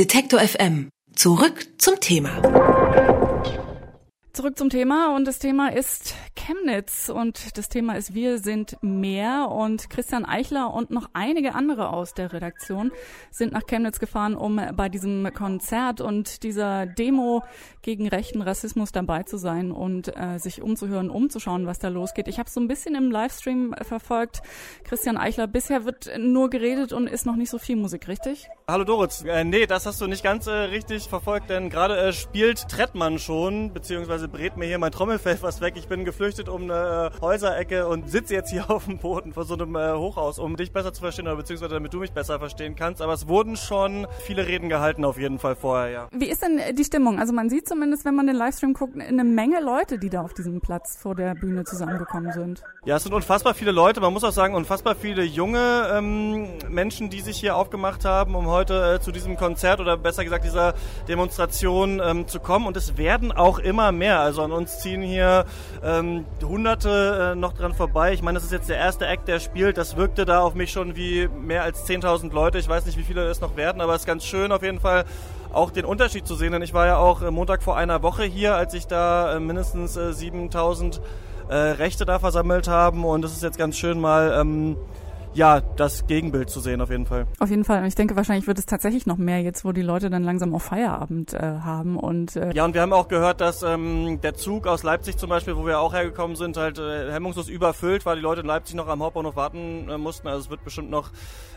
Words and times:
Detektor 0.00 0.40
FM. 0.40 0.88
Zurück 1.14 1.66
zum 1.76 2.00
Thema. 2.00 2.40
Zurück 4.32 4.56
zum 4.56 4.70
Thema 4.70 5.14
und 5.14 5.26
das 5.26 5.38
Thema 5.38 5.70
ist 5.70 6.14
Chemnitz 6.34 7.10
und 7.10 7.58
das 7.58 7.68
Thema 7.68 7.98
ist 7.98 8.14
Wir 8.14 8.38
sind 8.38 8.78
mehr 8.80 9.50
und 9.50 9.90
Christian 9.90 10.24
Eichler 10.24 10.72
und 10.72 10.90
noch 10.90 11.10
einige 11.12 11.54
andere 11.54 11.90
aus 11.90 12.14
der 12.14 12.32
Redaktion 12.32 12.92
sind 13.30 13.52
nach 13.52 13.66
Chemnitz 13.66 13.98
gefahren, 13.98 14.36
um 14.36 14.58
bei 14.74 14.88
diesem 14.88 15.30
Konzert 15.34 16.00
und 16.00 16.44
dieser 16.44 16.86
Demo 16.86 17.42
gegen 17.82 18.08
rechten 18.08 18.40
Rassismus 18.40 18.92
dabei 18.92 19.24
zu 19.24 19.36
sein 19.36 19.70
und 19.70 20.16
äh, 20.16 20.38
sich 20.38 20.62
umzuhören, 20.62 21.10
umzuschauen, 21.10 21.66
was 21.66 21.78
da 21.78 21.88
losgeht. 21.88 22.26
Ich 22.26 22.38
habe 22.38 22.48
so 22.48 22.60
ein 22.60 22.68
bisschen 22.68 22.94
im 22.94 23.10
Livestream 23.10 23.74
verfolgt. 23.82 24.40
Christian 24.84 25.18
Eichler, 25.18 25.46
bisher 25.46 25.84
wird 25.84 26.10
nur 26.18 26.48
geredet 26.48 26.94
und 26.94 27.06
ist 27.06 27.26
noch 27.26 27.36
nicht 27.36 27.50
so 27.50 27.58
viel 27.58 27.76
Musik, 27.76 28.08
richtig? 28.08 28.48
Hallo 28.70 28.84
Doritz. 28.84 29.24
Äh, 29.24 29.42
nee, 29.42 29.66
das 29.66 29.84
hast 29.84 30.00
du 30.00 30.06
nicht 30.06 30.22
ganz 30.22 30.46
äh, 30.46 30.52
richtig 30.52 31.08
verfolgt, 31.08 31.50
denn 31.50 31.70
gerade 31.70 31.96
äh, 31.96 32.12
spielt 32.12 32.68
Trettmann 32.68 33.18
schon, 33.18 33.72
beziehungsweise 33.72 34.28
brät 34.28 34.56
mir 34.56 34.66
hier 34.66 34.78
mein 34.78 34.92
Trommelfell 34.92 35.36
fast 35.36 35.60
weg. 35.60 35.74
Ich 35.76 35.88
bin 35.88 36.04
geflüchtet 36.04 36.48
um 36.48 36.70
eine 36.70 37.10
äh, 37.12 37.20
Häuserecke 37.20 37.88
und 37.88 38.08
sitze 38.08 38.34
jetzt 38.34 38.50
hier 38.50 38.70
auf 38.70 38.84
dem 38.84 38.98
Boden 38.98 39.32
vor 39.32 39.44
so 39.44 39.54
einem 39.54 39.74
äh, 39.74 39.94
Hochhaus, 39.94 40.38
um 40.38 40.54
dich 40.54 40.70
besser 40.70 40.92
zu 40.92 41.00
verstehen 41.00 41.26
oder 41.26 41.34
beziehungsweise 41.34 41.74
damit 41.74 41.92
du 41.92 41.98
mich 41.98 42.12
besser 42.12 42.38
verstehen 42.38 42.76
kannst. 42.76 43.02
Aber 43.02 43.12
es 43.12 43.26
wurden 43.26 43.56
schon 43.56 44.06
viele 44.20 44.46
Reden 44.46 44.68
gehalten 44.68 45.04
auf 45.04 45.18
jeden 45.18 45.40
Fall 45.40 45.56
vorher, 45.56 45.90
ja. 45.90 46.08
Wie 46.12 46.28
ist 46.28 46.40
denn 46.44 46.60
die 46.76 46.84
Stimmung? 46.84 47.18
Also 47.18 47.32
man 47.32 47.50
sieht 47.50 47.66
zumindest, 47.66 48.04
wenn 48.04 48.14
man 48.14 48.28
den 48.28 48.36
Livestream 48.36 48.74
guckt, 48.74 48.96
eine 49.00 49.24
Menge 49.24 49.60
Leute, 49.60 49.98
die 49.98 50.10
da 50.10 50.22
auf 50.22 50.32
diesem 50.32 50.60
Platz 50.60 50.96
vor 50.96 51.16
der 51.16 51.34
Bühne 51.34 51.64
zusammengekommen 51.64 52.30
sind. 52.30 52.62
Ja, 52.84 52.98
es 52.98 53.02
sind 53.02 53.14
unfassbar 53.14 53.54
viele 53.54 53.72
Leute. 53.72 54.00
Man 54.00 54.12
muss 54.12 54.22
auch 54.22 54.30
sagen, 54.30 54.54
unfassbar 54.54 54.94
viele 54.94 55.24
junge 55.24 55.88
ähm, 55.92 56.46
Menschen, 56.68 57.10
die 57.10 57.20
sich 57.20 57.40
hier 57.40 57.56
aufgemacht 57.56 58.04
haben, 58.04 58.36
um 58.36 58.46
heute 58.46 58.59
äh, 58.68 59.00
zu 59.00 59.12
diesem 59.12 59.38
Konzert 59.38 59.80
oder 59.80 59.96
besser 59.96 60.24
gesagt 60.24 60.44
dieser 60.44 60.74
Demonstration 61.08 62.02
ähm, 62.04 62.28
zu 62.28 62.38
kommen. 62.38 62.66
Und 62.66 62.76
es 62.76 62.98
werden 62.98 63.32
auch 63.32 63.58
immer 63.58 63.92
mehr 63.92 64.10
mehr. 64.10 64.20
Also 64.20 64.42
an 64.42 64.50
uns 64.50 64.80
ziehen 64.80 65.02
hier 65.02 65.44
ähm, 65.84 66.24
Hunderte 66.42 67.32
äh, 67.32 67.34
noch 67.36 67.52
dran 67.52 67.74
vorbei. 67.74 68.12
Ich 68.12 68.22
meine, 68.22 68.36
das 68.36 68.44
ist 68.44 68.52
jetzt 68.52 68.68
der 68.68 68.78
erste 68.78 69.06
Act, 69.06 69.28
der 69.28 69.38
spielt. 69.38 69.78
Das 69.78 69.96
wirkte 69.96 70.24
da 70.24 70.40
auf 70.40 70.54
mich 70.54 70.72
schon 70.72 70.96
wie 70.96 71.28
mehr 71.28 71.62
als 71.62 71.86
10.000 71.86 72.32
Leute. 72.32 72.58
Ich 72.58 72.68
weiß 72.68 72.86
nicht, 72.86 72.98
wie 72.98 73.04
viele 73.04 73.22
es 73.28 73.40
noch 73.40 73.56
werden, 73.56 73.80
aber 73.80 73.94
es 73.94 74.02
ist 74.02 74.06
ganz 74.06 74.24
schön 74.24 74.50
auf 74.50 74.62
jeden 74.62 74.80
Fall 74.80 75.04
auch 75.52 75.70
den 75.70 75.84
Unterschied 75.84 76.26
zu 76.26 76.34
sehen. 76.34 76.52
Denn 76.52 76.62
ich 76.62 76.74
war 76.74 76.86
ja 76.86 76.96
auch 76.96 77.22
äh, 77.22 77.30
Montag 77.30 77.62
vor 77.62 77.76
einer 77.76 78.02
Woche 78.02 78.24
hier, 78.24 78.56
als 78.56 78.74
ich 78.74 78.86
da 78.86 79.36
äh, 79.36 79.40
mindestens 79.40 79.96
äh, 79.96 80.10
7.000 80.10 81.00
äh, 81.48 81.54
Rechte 81.54 82.04
da 82.04 82.18
versammelt 82.18 82.66
haben. 82.66 83.04
Und 83.04 83.24
es 83.24 83.32
ist 83.32 83.42
jetzt 83.42 83.58
ganz 83.58 83.76
schön 83.76 84.00
mal... 84.00 84.32
Ähm, 84.40 84.76
ja, 85.32 85.60
das 85.60 86.06
Gegenbild 86.06 86.50
zu 86.50 86.60
sehen 86.60 86.80
auf 86.80 86.90
jeden 86.90 87.06
Fall. 87.06 87.26
Auf 87.38 87.50
jeden 87.50 87.64
Fall. 87.64 87.80
Und 87.80 87.86
ich 87.86 87.94
denke, 87.94 88.16
wahrscheinlich 88.16 88.46
wird 88.46 88.58
es 88.58 88.66
tatsächlich 88.66 89.06
noch 89.06 89.16
mehr 89.16 89.40
jetzt, 89.40 89.64
wo 89.64 89.72
die 89.72 89.82
Leute 89.82 90.10
dann 90.10 90.24
langsam 90.24 90.54
auch 90.54 90.62
Feierabend 90.62 91.34
äh, 91.34 91.38
haben. 91.38 91.96
Und, 91.96 92.36
äh 92.36 92.52
ja, 92.52 92.64
und 92.64 92.74
wir 92.74 92.80
haben 92.80 92.92
auch 92.92 93.08
gehört, 93.08 93.40
dass 93.40 93.62
ähm, 93.62 94.20
der 94.22 94.34
Zug 94.34 94.66
aus 94.66 94.82
Leipzig 94.82 95.18
zum 95.18 95.30
Beispiel, 95.30 95.56
wo 95.56 95.66
wir 95.66 95.80
auch 95.80 95.94
hergekommen 95.94 96.36
sind, 96.36 96.56
halt 96.56 96.78
äh, 96.78 97.12
hemmungslos 97.12 97.48
überfüllt, 97.48 98.06
weil 98.06 98.16
die 98.16 98.22
Leute 98.22 98.40
in 98.40 98.46
Leipzig 98.46 98.74
noch 98.74 98.88
am 98.88 99.02
Hauptbahnhof 99.02 99.36
warten 99.36 99.88
äh, 99.88 99.98
mussten. 99.98 100.26
Also 100.26 100.40
es 100.40 100.50
wird 100.50 100.64
bestimmt 100.64 100.90
noch 100.90 101.10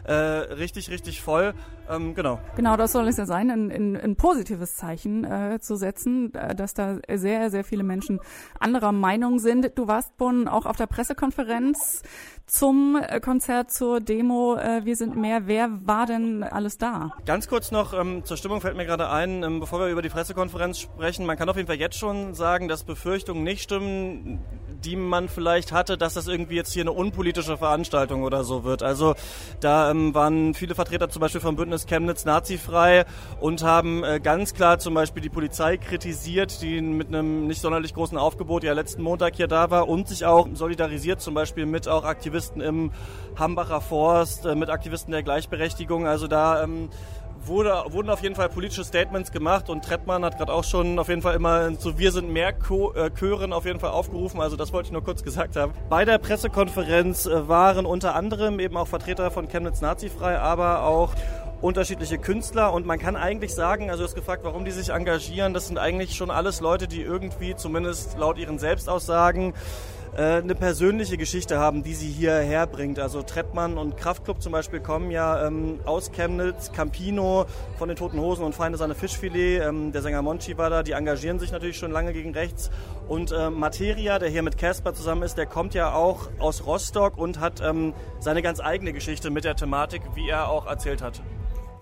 äh, 0.04 0.14
richtig, 0.14 0.90
richtig 0.90 1.22
voll. 1.22 1.54
Ähm, 1.90 2.14
genau. 2.16 2.40
Genau, 2.56 2.78
das 2.78 2.92
soll 2.92 3.08
es 3.08 3.18
ja 3.18 3.26
sein, 3.26 3.50
ein, 3.50 3.72
ein, 3.72 3.98
ein 3.98 4.16
positives 4.16 4.76
Zeichen 4.76 5.24
äh, 5.24 5.60
zu 5.60 5.76
setzen, 5.76 6.34
äh, 6.34 6.56
dass 6.56 6.74
da 6.74 6.98
sehr, 7.12 7.50
sehr 7.50 7.64
viele 7.64 7.84
Menschen 7.84 8.20
anderer 8.60 8.92
Meinung 8.92 9.40
sind. 9.40 9.72
Du 9.76 9.88
warst, 9.88 10.16
Bonn, 10.18 10.48
auch 10.48 10.66
auf 10.66 10.78
der 10.78 10.88
Pressekonferenz 10.88 12.04
zum 12.46 13.02
äh, 13.02 13.20
Konzert, 13.20 13.72
zur 13.72 14.00
Demo 14.00 14.56
äh, 14.56 14.86
Wir 14.86 14.96
sind 14.96 15.16
mehr. 15.16 15.48
Wer 15.48 15.70
war 15.86 16.06
denn 16.06 16.44
alles 16.44 16.78
da? 16.78 17.12
Ganz 17.26 17.48
kurz 17.48 17.72
noch 17.72 17.94
ähm, 17.94 18.26
zur 18.26 18.38
Stimmung 18.38 18.62
fällt 18.62 18.78
mir 18.78 18.86
gerade 18.86 19.10
ein, 19.10 19.44
ähm, 19.44 19.60
bevor 19.60 19.80
wir 19.80 19.88
über 19.88 20.02
die 20.02 20.10
Pressekonferenz 20.10 20.80
sprechen. 20.80 21.26
Man 21.26 21.38
kann 21.38 21.50
auf 21.50 21.56
jeden 21.56 21.68
Fall 21.68 21.78
jetzt 21.78 21.98
schon 21.98 22.34
sagen, 22.34 22.68
dass 22.68 22.84
Befürchtungen 22.84 23.44
nicht 23.44 23.64
stimmen, 23.64 24.40
die 24.84 24.96
man 24.96 25.30
vielleicht 25.30 25.72
hatte, 25.72 25.98
dass 25.98 26.14
das 26.14 26.28
irgendwie 26.28 26.56
jetzt 26.56 26.74
hier 26.74 26.84
eine 26.84 26.92
unpolitische 26.92 27.58
Veranstaltung 27.58 28.24
oder 28.24 28.44
so 28.44 28.64
wird. 28.64 28.84
Also 28.84 29.16
da 29.60 29.90
ähm, 29.90 30.14
waren 30.14 30.54
viele 30.54 30.76
Vertreter 30.76 31.10
zum 31.10 31.20
Beispiel 31.20 31.42
vom 31.42 31.56
Bündnis 31.56 31.86
Chemnitz 31.86 32.26
nazifrei 32.26 33.06
und 33.40 33.64
haben 33.64 34.04
äh, 34.04 34.20
ganz 34.20 34.54
klar 34.54 34.80
zum 34.80 34.94
Beispiel 34.94 35.22
die 35.22 35.30
Polizei 35.30 35.78
kritisiert, 35.78 36.62
die 36.62 36.82
mit 36.82 37.08
einem 37.08 37.48
nicht 37.48 37.62
sonderlich 37.62 37.94
großen 37.94 38.18
Aufgebot 38.18 38.64
ja 38.64 38.74
letzten 38.74 39.02
Montag 39.02 39.36
hier 39.36 39.48
da 39.48 39.70
war 39.70 39.88
und 39.88 40.08
sich 40.08 40.26
auch 40.26 40.48
solidarisiert 40.54 41.22
zum 41.22 41.34
Beispiel 41.34 41.66
mit 41.66 41.88
auch 41.88 42.04
Aktivisten 42.04 42.62
im 42.62 42.92
Hambacher 43.36 43.82
Forst, 43.82 44.46
äh, 44.46 44.56
mit 44.56 44.70
Aktivisten 44.70 45.12
der 45.12 45.24
Gleichberechtigung. 45.24 46.08
Also 46.08 46.28
da 46.28 46.64
ähm, 46.64 46.90
wurde, 47.48 47.84
wurden 47.90 48.10
auf 48.10 48.22
jeden 48.22 48.36
Fall 48.36 48.50
politische 48.50 48.84
Statements 48.84 49.32
gemacht 49.32 49.70
und 49.70 49.84
Trettmann 49.84 50.24
hat 50.24 50.38
gerade 50.38 50.54
auch 50.54 50.64
schon 50.64 51.00
auf 51.00 51.10
jeden 51.10 51.22
Fall 51.22 51.36
immer 51.36 51.78
zu 51.78 51.98
Wir 51.98 52.12
sind 52.12 52.30
mehr 52.32 52.50
äh, 52.50 53.10
Chören 53.18 53.54
auf 53.54 53.66
jeden 53.66 53.80
Fall 53.80 53.92
aufgerufen. 53.92 54.42
Also 54.42 54.56
das 54.56 54.74
wollte 54.74 54.88
ich 54.88 54.92
nur 54.92 55.04
kurz 55.04 55.24
gesagt 55.24 55.56
haben. 55.56 55.74
Bei 55.90 56.06
der 56.06 56.18
Pressekonferenz 56.18 57.26
äh, 57.26 57.48
waren 57.48 57.86
unter 57.86 58.16
anderem 58.16 58.60
eben 58.60 58.78
auch 58.78 58.88
Vertreter 58.88 59.32
von 59.32 59.48
Chemnitz 59.48 59.82
Nazifrei, 59.82 60.38
aber 60.40 60.84
auch 60.84 61.14
unterschiedliche 61.62 62.18
Künstler 62.18 62.74
und 62.74 62.86
man 62.86 63.00
kann 63.00 63.16
eigentlich 63.16 63.54
sagen, 63.56 63.90
also 63.90 64.04
du 64.04 64.08
hast 64.10 64.16
gefragt, 64.16 64.44
warum 64.44 64.66
die 64.66 64.72
sich 64.72 64.90
engagieren, 64.90 65.54
das 65.54 65.68
sind 65.68 65.78
eigentlich 65.78 66.16
schon 66.16 66.30
alles 66.30 66.60
Leute, 66.60 66.90
die 66.90 67.02
irgendwie, 67.02 67.56
zumindest 67.56 68.18
laut 68.18 68.38
ihren 68.38 68.60
Selbstaussagen, 68.60 69.54
eine 70.16 70.54
persönliche 70.54 71.18
Geschichte 71.18 71.58
haben, 71.58 71.82
die 71.82 71.96
sie 71.96 72.10
hierher 72.10 72.68
bringt. 72.68 73.00
Also 73.00 73.24
Trettmann 73.24 73.78
und 73.78 73.98
Kraftklub 73.98 74.42
zum 74.42 74.52
Beispiel 74.52 74.80
kommen 74.80 75.10
ja 75.10 75.48
ähm, 75.48 75.80
aus 75.86 76.12
Chemnitz, 76.12 76.72
Campino 76.72 77.46
von 77.80 77.88
den 77.88 77.98
Toten 77.98 78.20
Hosen 78.20 78.46
und 78.46 78.54
Feinde 78.54 78.78
seine 78.78 78.96
Fischfilet, 78.96 79.62
ähm, 79.62 79.92
der 79.92 80.02
Sänger 80.02 80.22
Monchi 80.22 80.58
war 80.58 80.70
da, 80.70 80.84
die 80.84 80.92
engagieren 80.92 81.40
sich 81.40 81.52
natürlich 81.52 81.78
schon 81.78 81.92
lange 81.92 82.14
gegen 82.14 82.34
rechts. 82.34 82.70
Und 83.08 83.32
äh, 83.32 83.50
Materia, 83.50 84.20
der 84.20 84.30
hier 84.30 84.44
mit 84.44 84.58
Casper 84.58 84.94
zusammen 84.94 85.24
ist, 85.24 85.36
der 85.36 85.48
kommt 85.48 85.74
ja 85.74 85.94
auch 85.94 86.30
aus 86.38 86.66
Rostock 86.66 87.18
und 87.18 87.40
hat 87.40 87.62
ähm, 87.62 87.94
seine 88.20 88.42
ganz 88.42 88.60
eigene 88.60 88.94
Geschichte 88.94 89.32
mit 89.32 89.46
der 89.46 89.56
Thematik, 89.56 90.02
wie 90.16 90.30
er 90.30 90.50
auch 90.50 90.68
erzählt 90.68 91.02
hat. 91.02 91.22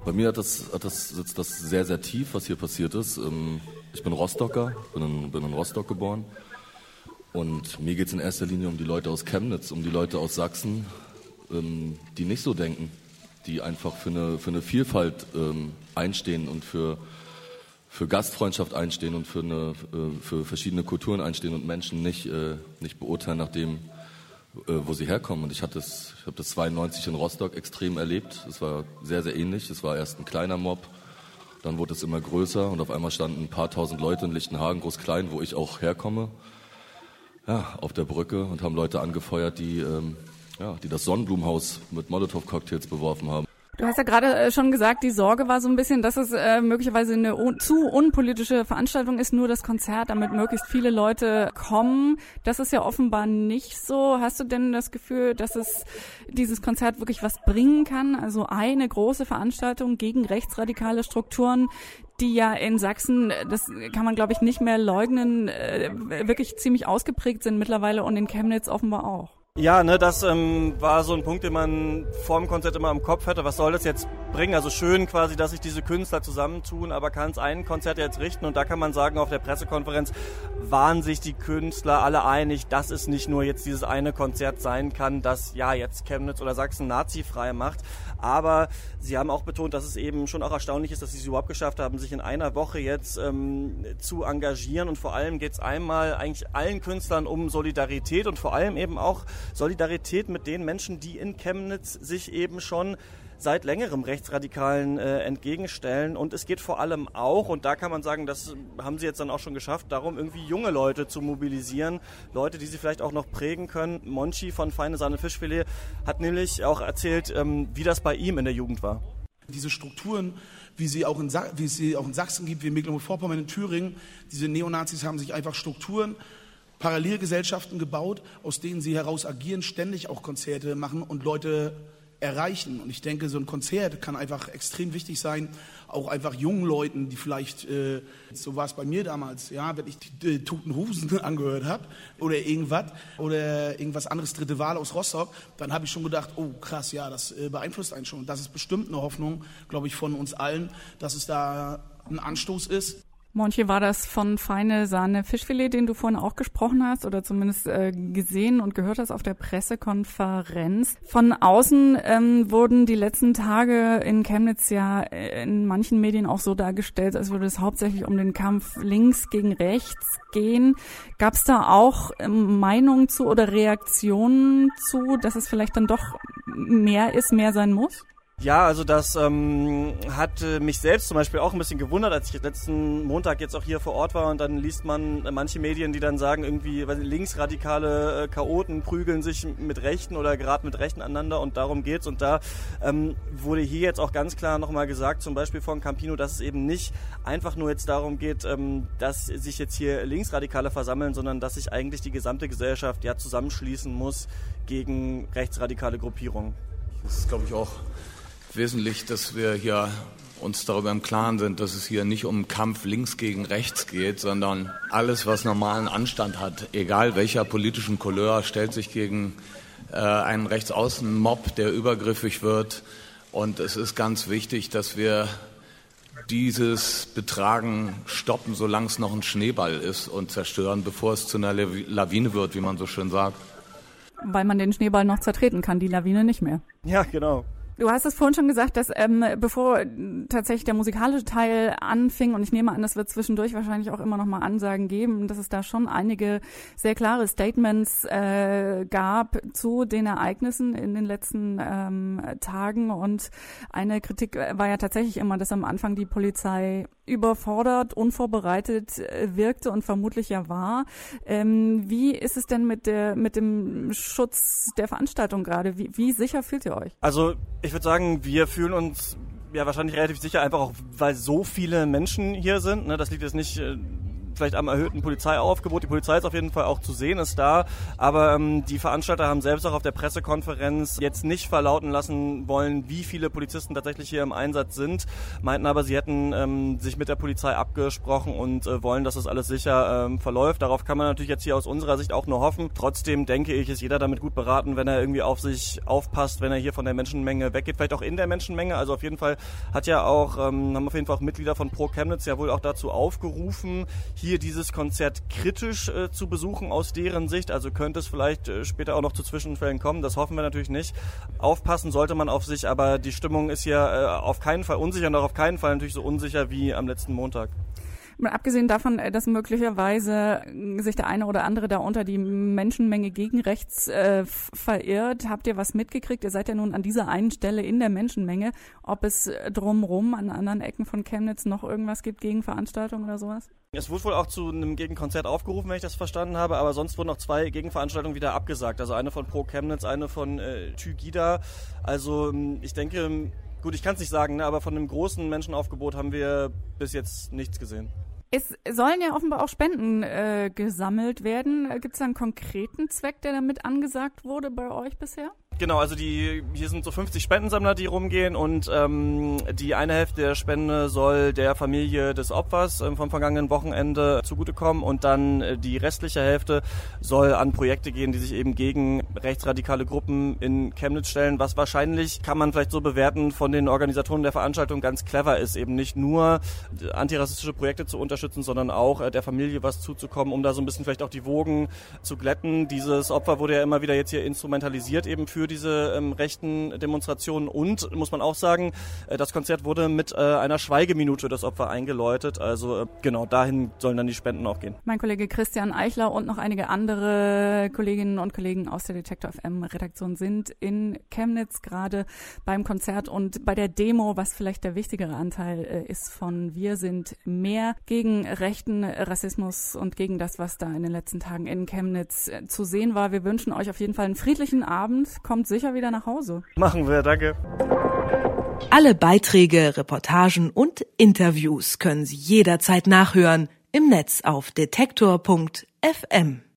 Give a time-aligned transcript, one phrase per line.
[0.06, 3.18] Bei mir hat das, hat das, sitzt das sehr, sehr tief, was hier passiert ist.
[3.18, 3.62] Ähm,
[3.94, 6.25] ich bin Rostocker, bin in, bin in Rostock geboren.
[7.34, 10.19] Und mir geht es in erster Linie um die Leute aus Chemnitz, um die Leute
[10.19, 10.86] aus Sachsen,
[11.50, 12.92] ähm, die nicht so denken,
[13.46, 16.97] die einfach für eine, für eine Vielfalt ähm, einstehen und für,
[17.90, 22.56] für Gastfreundschaft einstehen und für, eine, äh, für verschiedene Kulturen einstehen und Menschen nicht, äh,
[22.81, 23.80] nicht beurteilen nach dem,
[24.68, 25.46] äh, wo sie herkommen.
[25.46, 28.46] Und ich hatte das, ich habe das 92 in Rostock extrem erlebt.
[28.50, 29.69] Es war sehr, sehr ähnlich.
[29.69, 30.86] Es war erst ein kleiner Mob,
[31.63, 34.81] dann wurde es immer größer und auf einmal standen ein paar tausend Leute in Lichtenhagen,
[34.81, 36.28] groß-klein, wo ich auch herkomme
[37.47, 40.18] ja, auf der Brücke und haben Leute angefeuert, die, ähm,
[40.59, 43.47] ja, die das Sonnenblumenhaus mit Molotow-Cocktails beworfen haben.
[43.77, 46.31] Du hast ja gerade äh, schon gesagt, die Sorge war so ein bisschen, dass es
[46.33, 51.51] äh, möglicherweise eine un zu unpolitische Veranstaltung ist, nur das Konzert, damit möglichst viele Leute
[51.55, 52.17] kommen.
[52.43, 54.17] Das ist ja offenbar nicht so.
[54.19, 55.85] Hast du denn das Gefühl, dass es
[56.27, 58.15] dieses Konzert wirklich was bringen kann?
[58.15, 61.69] Also eine große Veranstaltung gegen rechtsradikale Strukturen,
[62.19, 65.89] die ja in Sachsen, das kann man glaube ich nicht mehr leugnen, äh,
[66.27, 69.40] wirklich ziemlich ausgeprägt sind mittlerweile und in Chemnitz offenbar auch.
[69.57, 73.03] Ja, ne, das ähm, war so ein Punkt, den man vor dem Konzert immer im
[73.03, 73.44] Kopf hatte.
[73.44, 74.56] Was soll das jetzt bringen?
[74.56, 78.45] Also schön quasi, dass sich diese Künstler zusammentun, aber kann es ein Konzert jetzt richten?
[78.45, 80.13] Und da kann man sagen, auf der Pressekonferenz
[80.62, 84.94] waren sich die Künstler alle einig, dass es nicht nur jetzt dieses eine Konzert sein
[84.94, 87.81] kann, das ja jetzt Chemnitz oder Sachsen nazifrei macht.
[88.19, 88.69] Aber
[89.00, 91.50] sie haben auch betont, dass es eben schon auch erstaunlich ist, dass sie es überhaupt
[91.50, 94.88] geschafft haben, sich in einer Woche jetzt ähm, zu engagieren.
[94.88, 98.98] Und vor allem geht es einmal eigentlich allen Künstlern um Solidarität und vor allem eben
[98.98, 102.97] auch Solidarität mit den Menschen, die in Chemnitz sich eben schon
[103.41, 106.15] seit längerem Rechtsradikalen äh, entgegenstellen.
[106.15, 109.19] Und es geht vor allem auch, und da kann man sagen, das haben sie jetzt
[109.19, 111.99] dann auch schon geschafft, darum, irgendwie junge Leute zu mobilisieren.
[112.33, 114.01] Leute, die sie vielleicht auch noch prägen können.
[114.05, 115.65] Monchi von Feine Sahne Fischfilet
[116.05, 119.01] hat nämlich auch erzählt, ähm, wie das bei ihm in der Jugend war.
[119.47, 120.35] Diese Strukturen,
[120.77, 123.47] wie, sie auch in, wie es sie auch in Sachsen gibt, wie in Mecklenburg-Vorpommern, in
[123.47, 123.95] Thüringen,
[124.31, 126.15] diese Neonazis haben sich einfach Strukturen
[126.81, 131.74] Parallelgesellschaften gebaut, aus denen sie heraus agieren, ständig auch Konzerte machen und Leute
[132.19, 132.80] erreichen.
[132.80, 135.50] Und ich denke, so ein Konzert kann einfach extrem wichtig sein,
[135.88, 138.01] auch einfach jungen Leuten, die vielleicht, äh,
[138.33, 141.86] so war es bei mir damals, ja, wenn ich die äh, Toten Husen angehört habe
[142.19, 146.50] oder irgendwas oder irgendwas anderes, dritte Wahl aus Rostock, dann habe ich schon gedacht, oh
[146.62, 148.19] krass, ja, das äh, beeinflusst einen schon.
[148.19, 150.69] Und das ist bestimmt eine Hoffnung, glaube ich, von uns allen,
[151.00, 153.04] dass es da ein Anstoß ist.
[153.33, 157.66] Monche, war das von Feine Sahne Fischfilet, den du vorhin auch gesprochen hast oder zumindest
[157.66, 160.95] äh, gesehen und gehört hast auf der Pressekonferenz?
[161.06, 166.39] Von außen ähm, wurden die letzten Tage in Chemnitz ja äh, in manchen Medien auch
[166.39, 170.75] so dargestellt, als würde es hauptsächlich um den Kampf links gegen rechts gehen.
[171.18, 176.18] Gab es da auch ähm, Meinungen zu oder Reaktionen zu, dass es vielleicht dann doch
[176.54, 178.04] mehr ist, mehr sein muss?
[178.41, 182.41] Ja, also das ähm, hat mich selbst zum Beispiel auch ein bisschen gewundert, als ich
[182.41, 185.93] letzten Montag jetzt auch hier vor Ort war und dann liest man äh, manche Medien,
[185.93, 190.79] die dann sagen, irgendwie weil linksradikale äh, Chaoten prügeln sich mit Rechten oder gerade mit
[190.79, 192.07] Rechten aneinander und darum geht's.
[192.07, 192.39] Und da
[192.81, 196.41] ähm, wurde hier jetzt auch ganz klar nochmal gesagt, zum Beispiel von Campino, dass es
[196.41, 201.39] eben nicht einfach nur jetzt darum geht, ähm, dass sich jetzt hier Linksradikale versammeln, sondern
[201.39, 204.27] dass sich eigentlich die gesamte Gesellschaft ja zusammenschließen muss
[204.65, 206.55] gegen rechtsradikale Gruppierungen.
[207.03, 207.69] Das ist, glaube ich, auch
[208.56, 209.89] wesentlich, dass wir hier
[210.39, 214.19] uns darüber im Klaren sind, dass es hier nicht um Kampf links gegen rechts geht,
[214.19, 219.33] sondern alles, was normalen Anstand hat, egal welcher politischen Couleur, stellt sich gegen
[219.92, 222.83] äh, einen Rechtsaußen-Mob, der übergriffig wird.
[223.31, 225.27] Und es ist ganz wichtig, dass wir
[226.30, 231.53] dieses Betragen stoppen, solange es noch ein Schneeball ist und zerstören, bevor es zu einer
[231.53, 233.38] Lawine wird, wie man so schön sagt.
[234.24, 236.62] Weil man den Schneeball noch zertreten kann, die Lawine nicht mehr.
[236.83, 237.45] Ja, genau.
[237.81, 239.83] Du hast es vorhin schon gesagt, dass ähm, bevor
[240.30, 244.18] tatsächlich der musikalische Teil anfing, und ich nehme an, das wird zwischendurch wahrscheinlich auch immer
[244.18, 246.42] noch mal Ansagen geben, dass es da schon einige
[246.75, 252.92] sehr klare Statements äh, gab zu den Ereignissen in den letzten ähm, Tagen.
[252.92, 253.31] Und
[253.72, 259.72] eine Kritik war ja tatsächlich immer, dass am Anfang die Polizei überfordert, unvorbereitet äh, wirkte
[259.72, 260.86] und vermutlich ja war.
[261.25, 265.77] Ähm, wie ist es denn mit der mit dem Schutz der Veranstaltung gerade?
[265.77, 266.95] Wie, wie sicher fühlt ihr euch?
[267.01, 269.18] Also ich würde sagen, wir fühlen uns
[269.53, 272.88] ja wahrscheinlich relativ sicher, einfach auch weil so viele Menschen hier sind.
[272.88, 272.97] Ne?
[272.97, 273.77] Das liegt jetzt nicht äh,
[274.36, 275.83] vielleicht am erhöhten Polizeiaufgebot.
[275.83, 277.66] Die Polizei ist auf jeden Fall auch zu sehen, ist da.
[277.98, 282.89] Aber ähm, die Veranstalter haben selbst auch auf der Pressekonferenz jetzt nicht verlauten lassen wollen,
[282.89, 285.06] wie viele Polizisten tatsächlich hier im Einsatz sind.
[285.42, 289.28] Meinten aber, sie hätten ähm, sich mit der Polizei abgesprochen und äh, wollen, dass das
[289.28, 290.62] alles sicher ähm, verläuft.
[290.62, 292.69] Darauf kann man natürlich jetzt hier aus unserer Sicht auch nur hoffen.
[292.74, 296.51] Trotzdem denke ich, ist jeder damit gut beraten, wenn er irgendwie auf sich aufpasst, wenn
[296.51, 298.75] er hier von der Menschenmenge weggeht, vielleicht auch in der Menschenmenge.
[298.75, 299.38] Also auf jeden Fall
[299.74, 302.50] hat ja auch, ähm, haben auf jeden Fall auch Mitglieder von Pro Chemnitz ja wohl
[302.50, 303.86] auch dazu aufgerufen,
[304.21, 307.51] hier hier dieses Konzert kritisch äh, zu besuchen aus deren Sicht.
[307.51, 310.01] Also könnte es vielleicht äh, später auch noch zu Zwischenfällen kommen.
[310.01, 310.95] Das hoffen wir natürlich nicht.
[311.38, 315.07] Aufpassen sollte man auf sich, aber die Stimmung ist ja äh, auf keinen Fall unsicher
[315.07, 317.50] und auch auf keinen Fall natürlich so unsicher wie am letzten Montag.
[318.24, 323.12] Abgesehen davon, äh, dass möglicherweise äh, sich der eine oder andere da unter die Menschenmenge
[323.12, 326.24] gegen rechts äh, verirrt, habt ihr was mitgekriegt?
[326.24, 328.51] Ihr seid ja nun an dieser einen Stelle in der Menschenmenge,
[328.84, 333.18] ob es äh, drumrum an anderen Ecken von Chemnitz noch irgendwas gibt gegen Veranstaltungen oder
[333.18, 333.50] sowas?
[333.74, 336.98] Es wurde wohl auch zu einem Gegenkonzert aufgerufen, wenn ich das verstanden habe, aber sonst
[336.98, 338.82] wurden noch zwei Gegenveranstaltungen wieder abgesagt.
[338.82, 341.39] Also eine von Pro Chemnitz, eine von äh, Tygida.
[341.82, 345.27] Also ähm, ich denke, gut, ich kann es nicht sagen, ne, aber von einem großen
[345.27, 347.89] Menschenaufgebot haben wir bis jetzt nichts gesehen.
[348.32, 351.70] Es sollen ja offenbar auch Spenden äh, gesammelt werden.
[351.82, 355.32] Gibt es da einen konkreten Zweck, der damit angesagt wurde bei euch bisher?
[355.62, 360.22] Genau, also die hier sind so 50 Spendensammler, die rumgehen und ähm, die eine Hälfte
[360.22, 365.60] der Spende soll der Familie des Opfers ähm, vom vergangenen Wochenende zugutekommen und dann äh,
[365.60, 366.63] die restliche Hälfte
[367.00, 372.24] soll an Projekte gehen, die sich eben gegen rechtsradikale Gruppen in Chemnitz stellen, was wahrscheinlich
[372.24, 375.96] kann man vielleicht so bewerten von den Organisatoren der Veranstaltung ganz clever ist, eben nicht
[375.96, 376.39] nur
[376.91, 380.65] antirassistische Projekte zu unterstützen, sondern auch äh, der Familie was zuzukommen, um da so ein
[380.65, 381.70] bisschen vielleicht auch die Wogen
[382.01, 382.68] zu glätten.
[382.68, 387.48] Dieses Opfer wurde ja immer wieder jetzt hier instrumentalisiert eben für diese ähm, rechten Demonstrationen
[387.48, 388.72] und, muss man auch sagen,
[389.08, 392.39] äh, das Konzert wurde mit äh, einer Schweigeminute das Opfer eingeläutet.
[392.39, 394.75] Also äh, genau, dahin sollen dann die Spenden auch gehen.
[394.86, 399.63] Mein Kollege Christian Eichler und noch einige andere Kolleginnen und Kollegen aus der Detektor FM
[399.63, 402.05] Redaktion sind in Chemnitz gerade
[402.46, 406.77] beim Konzert und bei der Demo, was vielleicht der wichtigere Anteil äh, ist von Wir
[406.77, 411.65] sind mehr gegen rechten Rassismus und gegen das, was da in den letzten Tagen in
[411.65, 413.12] Chemnitz äh, zu sehen war.
[413.12, 415.24] Wir wünschen euch auf jeden Fall einen friedlichen Abend.
[415.31, 416.43] Kommt sicher wieder nach Hause.
[416.57, 417.38] Machen wir, danke.
[418.69, 426.41] Alle Beiträge, Reportagen und Interviews können Sie jederzeit nachhören im Netz auf detektor.fm.